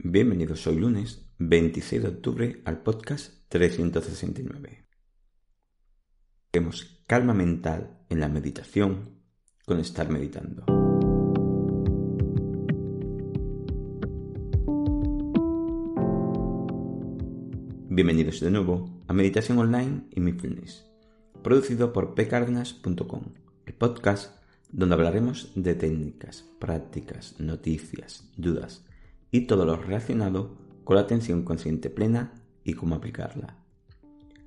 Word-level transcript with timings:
Bienvenidos 0.00 0.64
hoy 0.68 0.76
lunes 0.76 1.28
26 1.38 2.02
de 2.02 2.08
octubre 2.08 2.62
al 2.64 2.84
podcast 2.84 3.32
369. 3.48 4.86
Tenemos 6.52 7.02
calma 7.08 7.34
mental 7.34 7.98
en 8.08 8.20
la 8.20 8.28
meditación 8.28 9.18
con 9.66 9.80
estar 9.80 10.08
meditando. 10.08 10.64
Bienvenidos 17.88 18.38
de 18.38 18.52
nuevo 18.52 19.02
a 19.08 19.12
Meditación 19.12 19.58
Online 19.58 20.04
y 20.12 20.20
Mindfulness, 20.20 20.88
producido 21.42 21.92
por 21.92 22.14
pcardenas.com, 22.14 23.34
el 23.66 23.74
podcast 23.74 24.40
donde 24.70 24.94
hablaremos 24.94 25.50
de 25.56 25.74
técnicas, 25.74 26.44
prácticas, 26.60 27.40
noticias, 27.40 28.30
dudas, 28.36 28.87
y 29.30 29.42
todo 29.42 29.64
lo 29.64 29.76
relacionado 29.76 30.56
con 30.84 30.96
la 30.96 31.02
atención 31.02 31.42
consciente 31.42 31.90
plena 31.90 32.32
y 32.64 32.74
cómo 32.74 32.94
aplicarla. 32.94 33.56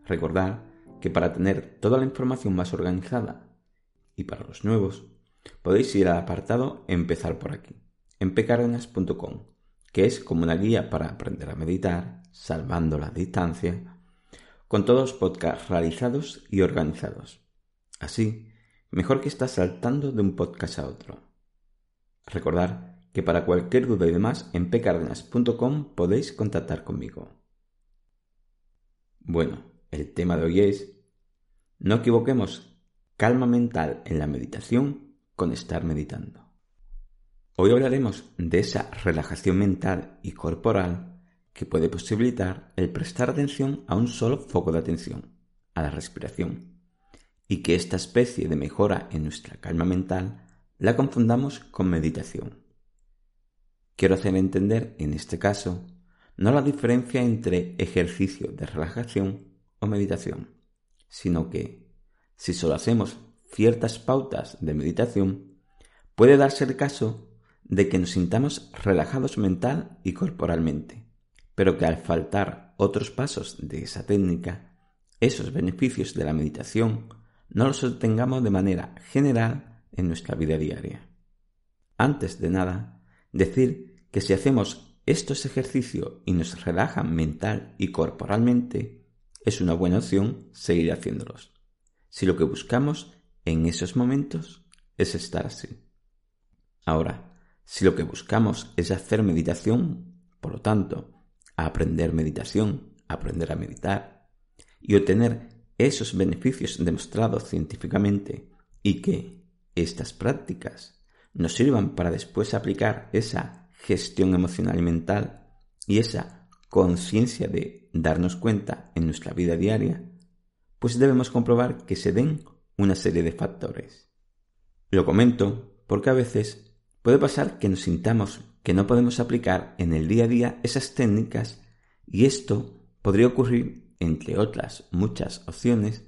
Recordar 0.06 0.64
que 1.00 1.10
para 1.10 1.34
tener 1.34 1.78
toda 1.80 1.98
la 1.98 2.06
información 2.06 2.56
más 2.56 2.74
organizada 2.74 3.48
y 4.16 4.24
para 4.24 4.46
los 4.46 4.64
nuevos, 4.64 5.06
podéis 5.62 5.94
ir 5.96 6.08
al 6.08 6.18
apartado 6.18 6.84
Empezar 6.88 7.40
por 7.40 7.54
aquí, 7.54 7.76
en 8.20 8.34
pcardenas.com, 8.34 9.46
que 9.92 10.06
es 10.06 10.20
como 10.20 10.44
una 10.44 10.56
guía 10.56 10.90
para 10.90 11.08
aprender 11.08 11.50
a 11.50 11.56
meditar, 11.56 12.22
salvando 12.32 12.98
la 12.98 13.10
distancia, 13.10 13.98
con 14.68 14.86
todos 14.86 15.02
los 15.02 15.14
podcasts 15.14 15.70
realizados 15.70 16.44
y 16.50 16.62
organizados. 16.62 17.42
Así, 18.00 18.48
mejor 18.90 19.22
que 19.22 19.28
estar 19.28 19.50
saltando 19.50 20.12
de 20.12 20.22
un 20.22 20.36
podcast 20.36 20.80
a 20.80 20.88
otro. 20.88 21.20
Recordar 22.26 22.91
que 23.14 23.24
para 23.24 23.46
cualquier 23.46 23.88
duda 23.88 24.08
y 24.08 24.12
demás 24.12 24.50
en 24.54 24.70
pcardenas.com 24.70 25.96
podéis 25.96 26.32
contactar 26.32 26.84
conmigo. 26.84 27.30
Bueno, 29.20 29.72
el 29.92 30.14
tema 30.14 30.38
de 30.38 30.46
hoy 30.46 30.62
es 30.62 30.94
no 31.80 31.96
equivoquemos 31.96 32.78
calma 33.18 33.46
mental 33.46 34.02
en 34.06 34.20
la 34.20 34.28
meditación 34.28 35.16
con 35.36 35.52
estar 35.52 35.84
meditando. 35.84 36.52
Hoy 37.58 37.72
hablaremos 37.72 38.32
de 38.38 38.60
esa 38.60 38.90
relajación 39.04 39.58
mental 39.58 40.20
y 40.24 40.32
corporal 40.32 41.22
que 41.54 41.66
puede 41.66 41.90
posibilitar 41.90 42.72
el 42.78 42.90
prestar 42.90 43.30
atención 43.30 43.84
a 43.88 43.96
un 43.96 44.08
solo 44.08 44.38
foco 44.38 44.72
de 44.72 44.80
atención, 44.80 45.36
a 45.76 45.82
la 45.82 45.90
respiración, 45.90 46.80
y 47.48 47.58
que 47.58 47.76
esta 47.76 47.98
especie 47.98 48.48
de 48.48 48.56
mejora 48.56 49.10
en 49.12 49.24
nuestra 49.24 49.58
calma 49.58 49.86
mental 49.86 50.48
la 50.78 50.96
confundamos 50.96 51.60
con 51.60 51.90
meditación. 51.90 52.61
Quiero 54.02 54.16
hacer 54.16 54.36
entender, 54.36 54.96
en 54.98 55.14
este 55.14 55.38
caso, 55.38 55.86
no 56.36 56.52
la 56.52 56.64
diferencia 56.64 57.22
entre 57.22 57.76
ejercicio 57.78 58.52
de 58.52 58.66
relajación 58.66 59.60
o 59.78 59.86
meditación, 59.86 60.50
sino 61.08 61.52
que, 61.52 61.94
si 62.36 62.56
solo 62.56 62.74
hacemos 62.74 63.20
ciertas 63.54 64.00
pautas 64.00 64.58
de 64.60 64.74
meditación, 64.74 65.60
puede 66.16 66.36
darse 66.36 66.64
el 66.64 66.76
caso 66.76 67.30
de 67.64 67.90
que 67.90 68.00
nos 68.00 68.10
sintamos 68.10 68.72
relajados 68.84 69.38
mental 69.38 70.00
y 70.04 70.14
corporalmente, 70.14 71.06
pero 71.54 71.78
que 71.78 71.86
al 71.86 71.98
faltar 71.98 72.74
otros 72.78 73.12
pasos 73.12 73.58
de 73.62 73.84
esa 73.84 74.08
técnica, 74.08 74.80
esos 75.20 75.54
beneficios 75.54 76.16
de 76.16 76.26
la 76.26 76.34
meditación 76.34 77.08
no 77.50 77.68
los 77.68 77.84
obtengamos 77.84 78.44
de 78.44 78.50
manera 78.50 78.96
general 79.12 79.84
en 79.92 80.08
nuestra 80.08 80.34
vida 80.34 80.58
diaria. 80.58 81.08
Antes 82.00 82.40
de 82.40 82.50
nada, 82.50 83.04
decir 83.32 83.91
que 84.12 84.22
si 84.22 84.34
hacemos 84.34 84.98
estos 85.06 85.46
ejercicios 85.46 86.22
y 86.26 86.34
nos 86.34 86.64
relajan 86.64 87.14
mental 87.16 87.76
y 87.78 87.92
corporalmente, 87.92 89.08
es 89.44 89.62
una 89.62 89.74
buena 89.74 89.98
opción 89.98 90.50
seguir 90.54 90.92
haciéndolos. 90.92 91.54
Si 92.10 92.26
lo 92.26 92.38
que 92.38 92.44
buscamos 92.44 93.14
en 93.46 93.66
esos 93.66 93.96
momentos 93.96 94.66
es 94.98 95.16
estar 95.16 95.48
así. 95.48 95.88
Ahora, 96.86 97.40
si 97.64 97.86
lo 97.86 97.96
que 97.96 98.04
buscamos 98.04 98.74
es 98.76 98.92
hacer 98.92 99.24
meditación, 99.24 100.22
por 100.40 100.54
lo 100.54 100.62
tanto, 100.62 101.26
aprender 101.56 102.14
meditación, 102.14 102.96
aprender 103.08 103.52
a 103.52 103.56
meditar 103.56 104.30
y 104.80 104.96
obtener 104.96 105.50
esos 105.78 106.16
beneficios 106.16 106.84
demostrados 106.84 107.46
científicamente 107.50 108.50
y 108.84 109.02
que 109.02 109.46
estas 109.76 110.14
prácticas 110.14 111.02
nos 111.34 111.54
sirvan 111.54 111.96
para 111.96 112.12
después 112.12 112.54
aplicar 112.54 113.10
esa 113.14 113.61
gestión 113.84 114.34
emocional 114.34 114.78
y 114.78 114.82
mental 114.82 115.48
y 115.88 115.98
esa 115.98 116.48
conciencia 116.70 117.48
de 117.48 117.90
darnos 117.94 118.36
cuenta 118.36 118.92
en 118.96 119.06
nuestra 119.06 119.34
vida 119.34 119.58
diaria, 119.58 120.10
pues 120.80 121.00
debemos 121.00 121.30
comprobar 121.30 121.86
que 121.86 121.96
se 121.96 122.14
den 122.14 122.44
una 122.78 122.96
serie 122.96 123.24
de 123.24 123.32
factores. 123.32 124.10
Lo 124.90 125.06
comento 125.06 125.84
porque 125.88 126.10
a 126.10 126.14
veces 126.14 126.76
puede 127.02 127.18
pasar 127.18 127.60
que 127.60 127.70
nos 127.70 127.82
sintamos 127.82 128.42
que 128.64 128.74
no 128.74 128.86
podemos 128.86 129.20
aplicar 129.20 129.76
en 129.78 129.94
el 129.94 130.08
día 130.08 130.26
a 130.26 130.28
día 130.28 130.60
esas 130.64 130.94
técnicas 130.94 131.62
y 132.06 132.26
esto 132.26 132.86
podría 133.02 133.28
ocurrir, 133.28 133.96
entre 134.00 134.38
otras 134.38 134.88
muchas 134.92 135.48
opciones, 135.48 136.04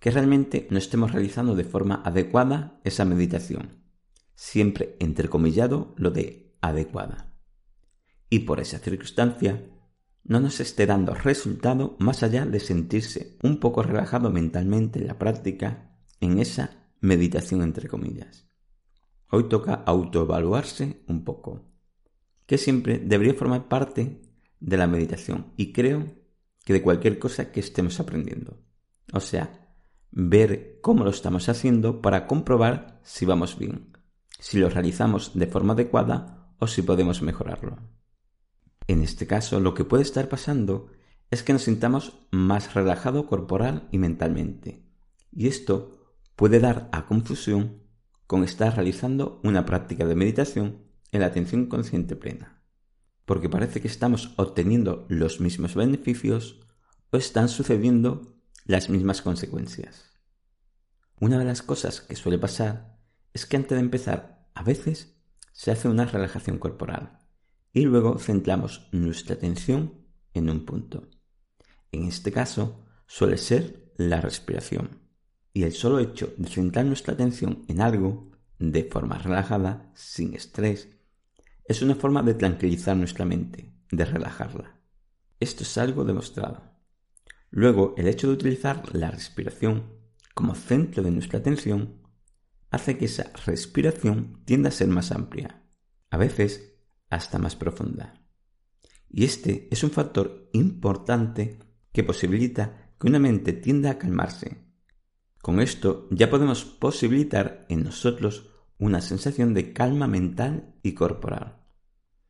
que 0.00 0.10
realmente 0.10 0.66
no 0.70 0.78
estemos 0.78 1.12
realizando 1.12 1.54
de 1.54 1.64
forma 1.64 2.02
adecuada 2.04 2.80
esa 2.84 3.04
meditación. 3.04 3.84
Siempre 4.34 4.96
entrecomillado 4.98 5.94
lo 5.96 6.10
de 6.10 6.43
adecuada. 6.68 7.34
Y 8.30 8.40
por 8.40 8.60
esa 8.60 8.78
circunstancia, 8.78 9.70
no 10.24 10.40
nos 10.40 10.60
esté 10.60 10.86
dando 10.86 11.14
resultado 11.14 11.96
más 11.98 12.22
allá 12.22 12.46
de 12.46 12.58
sentirse 12.58 13.36
un 13.42 13.60
poco 13.60 13.82
relajado 13.82 14.30
mentalmente 14.30 14.98
en 14.98 15.06
la 15.06 15.18
práctica, 15.18 15.98
en 16.20 16.38
esa 16.38 16.88
meditación 17.00 17.62
entre 17.62 17.88
comillas. 17.88 18.48
Hoy 19.30 19.48
toca 19.48 19.74
autoevaluarse 19.74 21.04
un 21.06 21.24
poco, 21.24 21.70
que 22.46 22.56
siempre 22.56 22.98
debería 22.98 23.34
formar 23.34 23.68
parte 23.68 24.22
de 24.60 24.76
la 24.76 24.86
meditación 24.86 25.52
y 25.56 25.72
creo 25.72 26.04
que 26.64 26.72
de 26.72 26.82
cualquier 26.82 27.18
cosa 27.18 27.52
que 27.52 27.60
estemos 27.60 28.00
aprendiendo. 28.00 28.58
O 29.12 29.20
sea, 29.20 29.76
ver 30.10 30.78
cómo 30.80 31.04
lo 31.04 31.10
estamos 31.10 31.48
haciendo 31.48 32.00
para 32.00 32.26
comprobar 32.26 33.00
si 33.02 33.26
vamos 33.26 33.58
bien, 33.58 33.92
si 34.38 34.58
lo 34.58 34.70
realizamos 34.70 35.32
de 35.34 35.46
forma 35.46 35.74
adecuada 35.74 36.43
o 36.64 36.66
si 36.66 36.80
podemos 36.80 37.20
mejorarlo. 37.20 37.76
En 38.86 39.02
este 39.02 39.26
caso, 39.26 39.60
lo 39.60 39.74
que 39.74 39.84
puede 39.84 40.02
estar 40.02 40.28
pasando 40.28 40.88
es 41.30 41.42
que 41.42 41.52
nos 41.52 41.62
sintamos 41.62 42.26
más 42.30 42.74
relajado 42.74 43.26
corporal 43.26 43.88
y 43.92 43.98
mentalmente, 43.98 44.86
y 45.30 45.48
esto 45.48 46.16
puede 46.36 46.60
dar 46.60 46.88
a 46.92 47.06
confusión 47.06 47.82
con 48.26 48.44
estar 48.44 48.74
realizando 48.74 49.40
una 49.44 49.66
práctica 49.66 50.06
de 50.06 50.14
meditación 50.14 50.86
en 51.12 51.20
la 51.20 51.26
atención 51.26 51.66
consciente 51.66 52.16
plena, 52.16 52.62
porque 53.26 53.50
parece 53.50 53.80
que 53.80 53.88
estamos 53.88 54.32
obteniendo 54.36 55.06
los 55.08 55.40
mismos 55.40 55.74
beneficios 55.74 56.60
o 57.10 57.18
están 57.18 57.48
sucediendo 57.48 58.38
las 58.64 58.88
mismas 58.88 59.20
consecuencias. 59.20 60.12
Una 61.20 61.38
de 61.38 61.44
las 61.44 61.62
cosas 61.62 62.00
que 62.00 62.16
suele 62.16 62.38
pasar 62.38 62.98
es 63.34 63.44
que 63.44 63.56
antes 63.56 63.76
de 63.76 63.80
empezar, 63.80 64.48
a 64.54 64.62
veces 64.62 65.13
se 65.54 65.70
hace 65.70 65.88
una 65.88 66.04
relajación 66.04 66.58
corporal 66.58 67.20
y 67.72 67.82
luego 67.82 68.18
centramos 68.18 68.88
nuestra 68.92 69.36
atención 69.36 69.94
en 70.34 70.50
un 70.50 70.64
punto. 70.64 71.08
En 71.92 72.04
este 72.04 72.32
caso 72.32 72.84
suele 73.06 73.38
ser 73.38 73.92
la 73.96 74.20
respiración. 74.20 75.00
Y 75.52 75.62
el 75.62 75.72
solo 75.72 76.00
hecho 76.00 76.34
de 76.36 76.48
centrar 76.48 76.84
nuestra 76.84 77.14
atención 77.14 77.64
en 77.68 77.80
algo 77.80 78.32
de 78.58 78.82
forma 78.82 79.16
relajada, 79.18 79.92
sin 79.94 80.34
estrés, 80.34 80.88
es 81.66 81.82
una 81.82 81.94
forma 81.94 82.24
de 82.24 82.34
tranquilizar 82.34 82.96
nuestra 82.96 83.24
mente, 83.24 83.72
de 83.92 84.04
relajarla. 84.04 84.80
Esto 85.38 85.62
es 85.62 85.78
algo 85.78 86.04
demostrado. 86.04 86.74
Luego, 87.50 87.94
el 87.96 88.08
hecho 88.08 88.26
de 88.26 88.32
utilizar 88.32 88.92
la 88.92 89.12
respiración 89.12 89.94
como 90.34 90.56
centro 90.56 91.04
de 91.04 91.12
nuestra 91.12 91.38
atención 91.38 92.03
hace 92.74 92.98
que 92.98 93.04
esa 93.04 93.30
respiración 93.46 94.42
tienda 94.44 94.68
a 94.68 94.72
ser 94.72 94.88
más 94.88 95.12
amplia, 95.12 95.62
a 96.10 96.16
veces 96.16 96.74
hasta 97.08 97.38
más 97.38 97.54
profunda. 97.54 98.20
Y 99.08 99.24
este 99.24 99.68
es 99.70 99.84
un 99.84 99.90
factor 99.90 100.50
importante 100.52 101.60
que 101.92 102.02
posibilita 102.02 102.92
que 102.98 103.06
una 103.06 103.20
mente 103.20 103.52
tienda 103.52 103.90
a 103.92 103.98
calmarse. 103.98 104.64
Con 105.40 105.60
esto 105.60 106.08
ya 106.10 106.30
podemos 106.30 106.64
posibilitar 106.64 107.64
en 107.68 107.84
nosotros 107.84 108.50
una 108.78 109.00
sensación 109.00 109.54
de 109.54 109.72
calma 109.72 110.08
mental 110.08 110.74
y 110.82 110.94
corporal. 110.94 111.64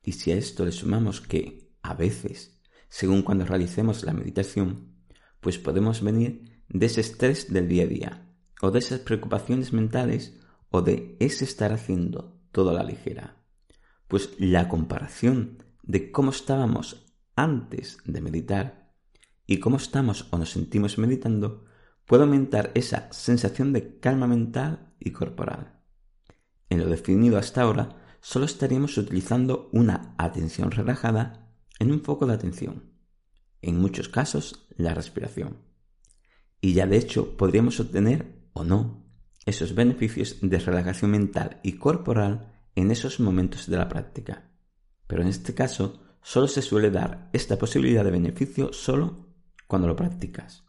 Y 0.02 0.12
si 0.12 0.30
a 0.32 0.36
esto 0.36 0.66
le 0.66 0.72
sumamos 0.72 1.22
que, 1.22 1.74
a 1.80 1.94
veces, 1.94 2.60
según 2.88 3.22
cuando 3.22 3.46
realicemos 3.46 4.04
la 4.04 4.12
meditación, 4.12 4.94
pues 5.40 5.58
podemos 5.58 6.02
venir 6.02 6.62
de 6.68 6.86
ese 6.86 7.00
estrés 7.00 7.50
del 7.50 7.68
día 7.68 7.84
a 7.84 7.86
día, 7.86 8.23
o 8.60 8.70
de 8.70 8.78
esas 8.78 9.00
preocupaciones 9.00 9.72
mentales, 9.72 10.38
o 10.70 10.82
de 10.82 11.16
ese 11.20 11.44
estar 11.44 11.72
haciendo 11.72 12.40
todo 12.50 12.70
a 12.70 12.74
la 12.74 12.82
ligera. 12.82 13.44
Pues 14.08 14.30
la 14.38 14.68
comparación 14.68 15.62
de 15.82 16.10
cómo 16.10 16.30
estábamos 16.30 17.14
antes 17.36 17.98
de 18.04 18.20
meditar 18.20 18.92
y 19.46 19.60
cómo 19.60 19.76
estamos 19.76 20.26
o 20.30 20.38
nos 20.38 20.50
sentimos 20.50 20.98
meditando 20.98 21.64
puede 22.06 22.24
aumentar 22.24 22.70
esa 22.74 23.08
sensación 23.12 23.72
de 23.72 23.98
calma 23.98 24.26
mental 24.26 24.94
y 24.98 25.10
corporal. 25.10 25.80
En 26.70 26.80
lo 26.80 26.86
definido 26.86 27.38
hasta 27.38 27.62
ahora, 27.62 28.16
solo 28.20 28.46
estaríamos 28.46 28.96
utilizando 28.98 29.68
una 29.72 30.14
atención 30.18 30.70
relajada 30.70 31.52
en 31.78 31.92
un 31.92 32.02
foco 32.02 32.26
de 32.26 32.34
atención, 32.34 32.92
en 33.62 33.78
muchos 33.78 34.08
casos 34.08 34.66
la 34.76 34.94
respiración. 34.94 35.58
Y 36.60 36.72
ya 36.72 36.86
de 36.86 36.96
hecho 36.96 37.36
podríamos 37.36 37.78
obtener 37.80 38.43
o 38.54 38.64
no 38.64 39.04
esos 39.46 39.74
beneficios 39.74 40.38
de 40.40 40.58
relajación 40.58 41.10
mental 41.10 41.60
y 41.62 41.74
corporal 41.74 42.54
en 42.74 42.90
esos 42.90 43.20
momentos 43.20 43.66
de 43.66 43.76
la 43.76 43.88
práctica. 43.88 44.50
Pero 45.06 45.22
en 45.22 45.28
este 45.28 45.54
caso 45.54 46.00
solo 46.22 46.48
se 46.48 46.62
suele 46.62 46.90
dar 46.90 47.28
esta 47.32 47.58
posibilidad 47.58 48.04
de 48.04 48.10
beneficio 48.10 48.72
solo 48.72 49.34
cuando 49.66 49.86
lo 49.86 49.96
practicas. 49.96 50.64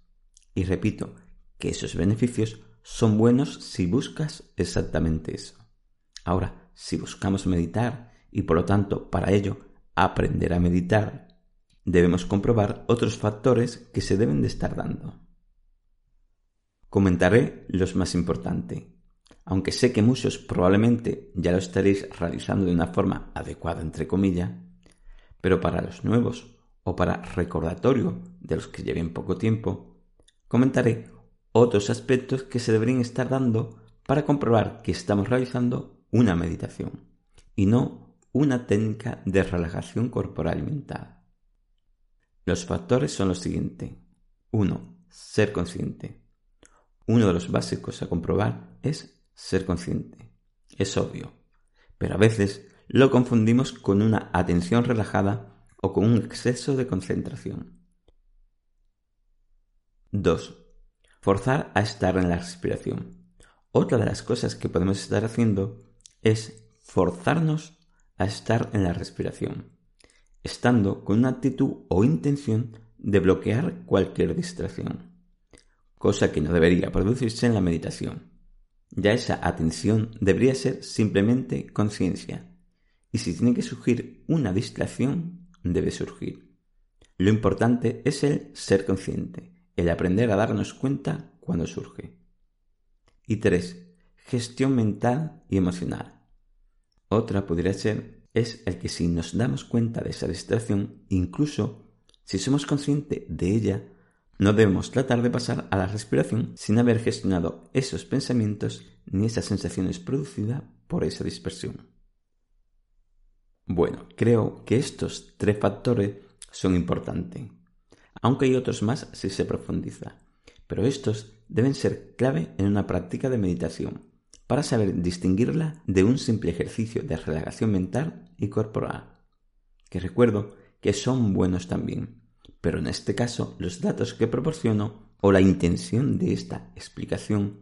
Y 0.54 0.64
repito 0.66 1.16
que 1.58 1.70
esos 1.70 1.96
beneficios 1.96 2.60
son 2.84 3.18
buenos 3.18 3.64
si 3.64 3.86
buscas 3.86 4.52
exactamente 4.58 5.34
eso. 5.34 5.56
Ahora, 6.26 6.70
si 6.74 6.98
buscamos 6.98 7.48
meditar 7.48 8.12
y 8.31 8.42
por 8.42 8.58
lo 8.58 8.66
tanto 8.66 9.10
para 9.10 9.31
ello 9.31 9.58
aprender 9.96 10.54
a 10.54 10.60
meditar, 10.60 11.28
debemos 11.86 12.26
comprobar 12.26 12.84
otros 12.88 13.18
factores 13.18 13.78
que 13.94 14.02
se 14.02 14.18
deben 14.18 14.42
de 14.42 14.48
estar 14.48 14.76
dando. 14.76 15.25
Comentaré 16.90 17.66
los 17.70 17.96
más 17.96 18.16
importantes, 18.16 18.84
aunque 19.44 19.72
sé 19.72 19.92
que 19.92 20.02
muchos 20.02 20.38
probablemente 20.38 21.32
ya 21.36 21.52
lo 21.52 21.58
estaréis 21.58 22.08
realizando 22.18 22.66
de 22.66 22.74
una 22.74 22.88
forma 22.88 23.32
adecuada 23.34 23.82
entre 23.82 24.08
comillas, 24.08 24.52
pero 25.42 25.62
para 25.62 25.82
los 25.82 26.04
nuevos 26.04 26.56
o 26.84 26.96
para 26.96 27.22
recordatorio 27.22 28.22
de 28.40 28.56
los 28.56 28.68
que 28.68 28.84
lleven 28.84 29.14
poco 29.14 29.38
tiempo, 29.38 29.98
comentaré 30.48 31.10
otros 31.52 31.90
aspectos 31.90 32.44
que 32.44 32.60
se 32.60 32.72
deberían 32.72 33.02
estar 33.02 33.30
dando 33.30 33.81
para 34.06 34.26
comprobar 34.26 34.81
que 34.81 34.92
estamos 34.92 35.30
realizando 35.30 36.06
una 36.12 36.36
meditación 36.36 37.06
y 37.56 37.66
no 37.66 38.18
una 38.31 38.68
técnica 38.68 39.22
de 39.26 39.44
relajación 39.44 40.10
corporal 40.10 40.60
y 40.60 40.64
mental. 40.64 41.22
Los 42.46 42.66
factores 42.66 43.14
son 43.14 43.30
los 43.30 43.40
siguientes. 43.40 43.94
1. 44.52 44.98
Ser 45.10 45.52
consciente. 45.52 46.25
Uno 47.07 47.28
de 47.28 47.34
los 47.34 47.52
básicos 47.52 48.02
a 48.02 48.07
comprobar 48.07 48.78
es 48.81 49.24
ser 49.34 49.66
consciente. 49.66 50.31
Es 50.78 50.98
obvio, 50.98 51.34
pero 51.98 52.16
a 52.16 52.18
veces 52.18 52.68
lo 52.88 53.12
confundimos 53.12 53.74
con 53.74 54.02
una 54.02 54.30
atención 54.34 54.84
relajada 54.84 55.68
o 55.81 55.94
con 55.94 56.06
un 56.06 56.18
exceso 56.18 56.75
de 56.75 56.88
concentración. 56.88 57.80
2. 60.12 60.66
Forzar 61.22 61.72
a 61.75 61.81
estar 61.81 62.18
en 62.18 62.30
la 62.30 62.38
respiración. 62.38 63.25
Otra 63.72 63.98
de 63.98 64.06
las 64.06 64.24
cosas 64.24 64.56
que 64.56 64.69
podemos 64.69 65.02
estar 65.02 65.25
haciendo 65.25 65.84
es 66.22 66.66
forzarnos 66.81 67.78
a 68.18 68.25
estar 68.25 68.69
en 68.74 68.84
la 68.84 68.94
respiración, 68.94 69.78
estando 70.44 71.04
con 71.04 71.19
una 71.19 71.30
actitud 71.30 71.86
o 71.90 72.04
intención 72.04 72.80
de 72.98 73.19
bloquear 73.19 73.86
cualquier 73.86 74.36
distracción, 74.36 75.15
cosa 75.97 76.31
que 76.31 76.42
no 76.42 76.53
debería 76.53 76.92
producirse 76.92 77.45
en 77.45 77.53
la 77.53 77.62
meditación. 77.62 78.31
Ya 78.92 79.13
esa 79.13 79.39
atención 79.45 80.12
debería 80.21 80.56
ser 80.56 80.83
simplemente 80.83 81.68
conciencia, 81.68 82.51
y 83.12 83.18
si 83.19 83.33
tiene 83.33 83.53
que 83.53 83.62
surgir 83.62 84.24
una 84.27 84.53
distracción, 84.53 85.47
debe 85.63 85.92
surgir. 85.92 86.56
Lo 87.18 87.30
importante 87.30 88.01
es 88.06 88.24
el 88.24 88.51
ser 88.53 88.86
consciente, 88.86 89.53
el 89.75 89.89
aprender 89.89 90.31
a 90.31 90.36
darnos 90.36 90.74
cuenta 90.74 91.33
cuando 91.39 91.65
surge. 91.65 92.18
Y 93.25 93.38
tres, 93.38 93.86
Gestión 94.27 94.75
mental 94.75 95.44
y 95.50 95.57
emocional. 95.57 96.19
Otra 97.09 97.45
podría 97.45 97.74
ser 97.75 98.24
es 98.33 98.63
el 98.65 98.80
que 98.80 98.89
si 98.89 99.07
nos 99.07 99.38
damos 99.38 99.63
cuenta 99.63 100.01
de 100.01 100.09
esa 100.09 100.27
distracción, 100.27 101.06
incluso 101.09 101.92
si 102.24 102.39
somos 102.39 102.65
conscientes 102.65 103.21
de 103.30 103.56
ella, 103.56 103.83
no 104.38 104.54
debemos 104.54 104.92
tratar 104.92 105.22
de 105.22 105.30
pasar 105.30 105.68
a 105.72 105.78
la 105.78 105.88
respiración 105.88 106.54
sin 106.56 106.78
haber 106.78 107.00
gestionado 107.00 107.70
esos 107.74 108.06
pensamientos 108.06 108.86
ni 109.06 109.26
esas 109.26 109.46
sensaciones 109.46 110.00
producidas 110.00 110.64
por 110.88 111.04
esa 111.04 111.24
dispersión. 111.24 111.90
Bueno, 113.66 114.08
creo 114.16 114.64
que 114.66 114.78
estos 114.78 115.36
tres 115.38 115.58
factores 115.60 116.18
son 116.52 116.76
importantes, 116.76 117.44
aunque 118.22 118.46
hay 118.46 118.56
otros 118.56 118.84
más 118.84 119.08
si 119.14 119.30
se 119.30 119.46
profundiza, 119.46 120.18
pero 120.68 120.86
estos 120.86 121.44
deben 121.48 121.74
ser 121.74 122.16
clave 122.16 122.54
en 122.58 122.68
una 122.68 122.88
práctica 122.88 123.30
de 123.30 123.38
meditación 123.38 124.12
para 124.48 124.64
saber 124.64 125.02
distinguirla 125.02 125.81
de 125.88 126.04
un 126.04 126.18
simple 126.18 126.52
ejercicio 126.52 127.02
de 127.04 127.18
relajación 127.18 127.72
mental 127.72 128.31
y 128.38 128.50
corporal, 128.50 129.20
que 129.90 130.00
recuerdo 130.00 130.56
que 130.81 130.94
son 130.94 131.34
buenos 131.34 131.68
también, 131.68 132.25
pero 132.66 132.80
en 132.80 132.88
este 132.88 133.14
caso 133.14 133.56
los 133.60 133.80
datos 133.80 134.16
que 134.16 134.26
proporciono 134.26 135.12
o 135.22 135.32
la 135.32 135.40
intención 135.40 136.18
de 136.18 136.34
esta 136.34 136.72
explicación 136.76 137.60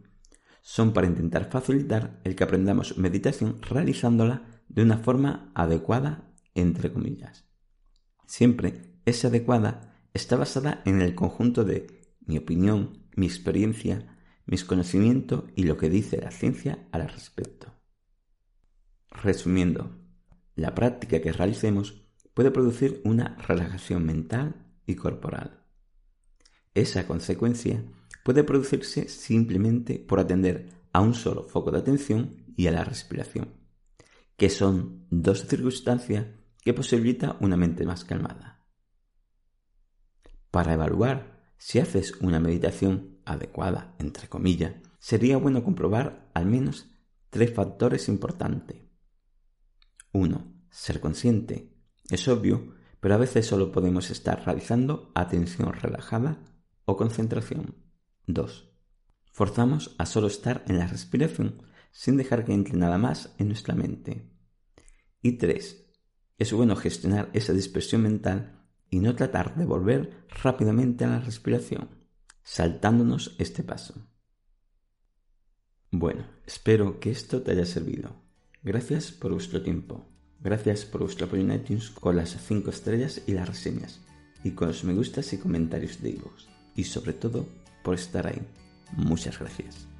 son 0.62 0.94
para 0.94 1.08
intentar 1.08 1.52
facilitar 1.52 2.22
el 2.24 2.38
que 2.38 2.46
aprendamos 2.46 2.98
meditación 2.98 3.62
realizándola 3.62 4.64
de 4.70 4.82
una 4.82 4.98
forma 4.98 5.52
adecuada, 5.56 6.34
entre 6.56 6.94
comillas. 6.94 7.44
Siempre 8.28 8.96
es 9.04 9.26
adecuada 9.26 10.07
está 10.14 10.38
basada 10.38 10.81
en 10.86 11.02
el 11.02 11.16
conjunto 11.16 11.66
de 11.66 12.16
mi 12.22 12.38
opinión, 12.38 13.10
mi 13.18 13.26
experiencia, 13.26 14.18
mis 14.45 14.64
conocimientos 14.64 15.44
y 15.54 15.64
lo 15.64 15.76
que 15.76 15.90
dice 15.90 16.22
la 16.22 16.31
ciencia 16.31 16.88
al 16.94 17.10
respecto. 17.10 17.74
Resumiendo, 19.12 20.00
la 20.56 20.74
práctica 20.74 21.19
que 21.19 21.33
realicemos 21.33 22.07
puede 22.33 22.52
producir 22.52 23.02
una 23.04 23.36
relajación 23.45 24.06
mental 24.06 24.64
y 24.85 24.95
corporal. 24.95 25.63
Esa 26.73 27.06
consecuencia 27.07 27.83
puede 28.23 28.44
producirse 28.44 29.07
simplemente 29.07 29.99
por 29.99 30.19
atender 30.19 30.69
a 30.92 31.02
un 31.02 31.13
solo 31.13 31.44
foco 31.44 31.71
de 31.71 31.80
atención 31.80 32.45
y 32.56 32.68
a 32.68 32.71
la 32.71 32.83
respiración, 32.83 33.54
que 34.37 34.49
son 34.49 35.06
dos 35.09 35.47
circunstancias 35.47 36.25
que 36.63 36.73
posibilitan 36.73 37.37
una 37.42 37.57
mente 37.57 37.85
más 37.85 38.06
calmada. 38.06 38.66
Para 40.52 40.73
evaluar 40.73 41.54
si 41.57 41.80
haces 41.80 42.13
una 42.21 42.40
meditación 42.40 43.19
adecuada, 43.25 43.95
entre 43.99 44.28
comillas, 44.28 44.75
sería 44.99 45.37
bueno 45.37 45.63
comprobar 45.63 46.30
al 46.33 46.45
menos 46.45 46.90
tres 47.30 47.54
factores 47.54 48.07
importantes. 48.07 48.78
1. 50.11 50.68
Ser 50.69 50.99
consciente. 50.99 51.73
Es 52.09 52.28
obvio, 52.28 52.75
pero 53.04 53.16
a 53.16 53.18
veces 53.18 53.45
solo 53.45 53.74
podemos 53.74 54.10
estar 54.12 54.45
realizando 54.45 55.12
atención 55.14 55.74
relajada 55.74 56.38
o 56.86 56.95
concentración. 56.95 57.76
2. 58.28 58.72
Forzamos 59.33 59.94
a 59.98 60.06
solo 60.06 60.28
estar 60.28 60.64
en 60.69 60.80
la 60.80 60.88
respiración 60.88 61.64
sin 61.92 62.16
dejar 62.16 62.45
que 62.45 62.54
entre 62.54 62.78
nada 62.78 62.98
más 62.98 63.36
en 63.40 63.50
nuestra 63.50 63.76
mente. 63.76 64.31
Y 65.22 65.33
3. 65.33 65.86
Es 66.38 66.54
bueno 66.54 66.78
gestionar 66.78 67.30
esa 67.33 67.52
dispersión 67.52 68.04
mental 68.04 68.64
y 68.90 69.00
no 69.00 69.14
tratar 69.18 69.57
de 69.57 69.66
volver 69.66 70.26
rápidamente 70.42 71.04
a 71.04 71.10
la 71.10 71.19
respiración 71.19 71.90
saltándonos 72.42 73.36
este 73.38 73.64
paso. 73.64 73.95
Bueno, 75.92 76.26
espero 76.45 77.02
que 77.02 77.12
esto 77.12 77.42
te 77.42 77.52
haya 77.52 77.66
servido. 77.66 78.16
Gracias 78.62 79.12
por 79.12 79.33
vuestro 79.33 79.62
tiempo. 79.62 80.13
Gracias 80.44 80.83
por 80.83 81.02
vuestro 81.02 81.26
apoyo 81.26 81.42
en 81.42 81.54
iTunes 81.54 81.90
con 81.90 82.18
las 82.18 82.31
5 82.31 82.69
estrellas 82.69 83.21
y 83.26 83.31
las 83.31 83.47
reseñas, 83.47 84.02
y 84.44 84.52
con 84.52 84.68
los 84.68 84.83
me 84.83 84.94
gustas 84.94 85.31
y 85.31 85.38
comentarios 85.38 86.02
de 86.02 86.09
iVoox. 86.09 86.47
Y 86.76 86.83
sobre 86.83 87.14
todo, 87.14 87.47
por 87.83 87.95
estar 87.95 88.28
ahí. 88.28 88.42
Muchas 88.97 89.40
gracias. 89.40 89.93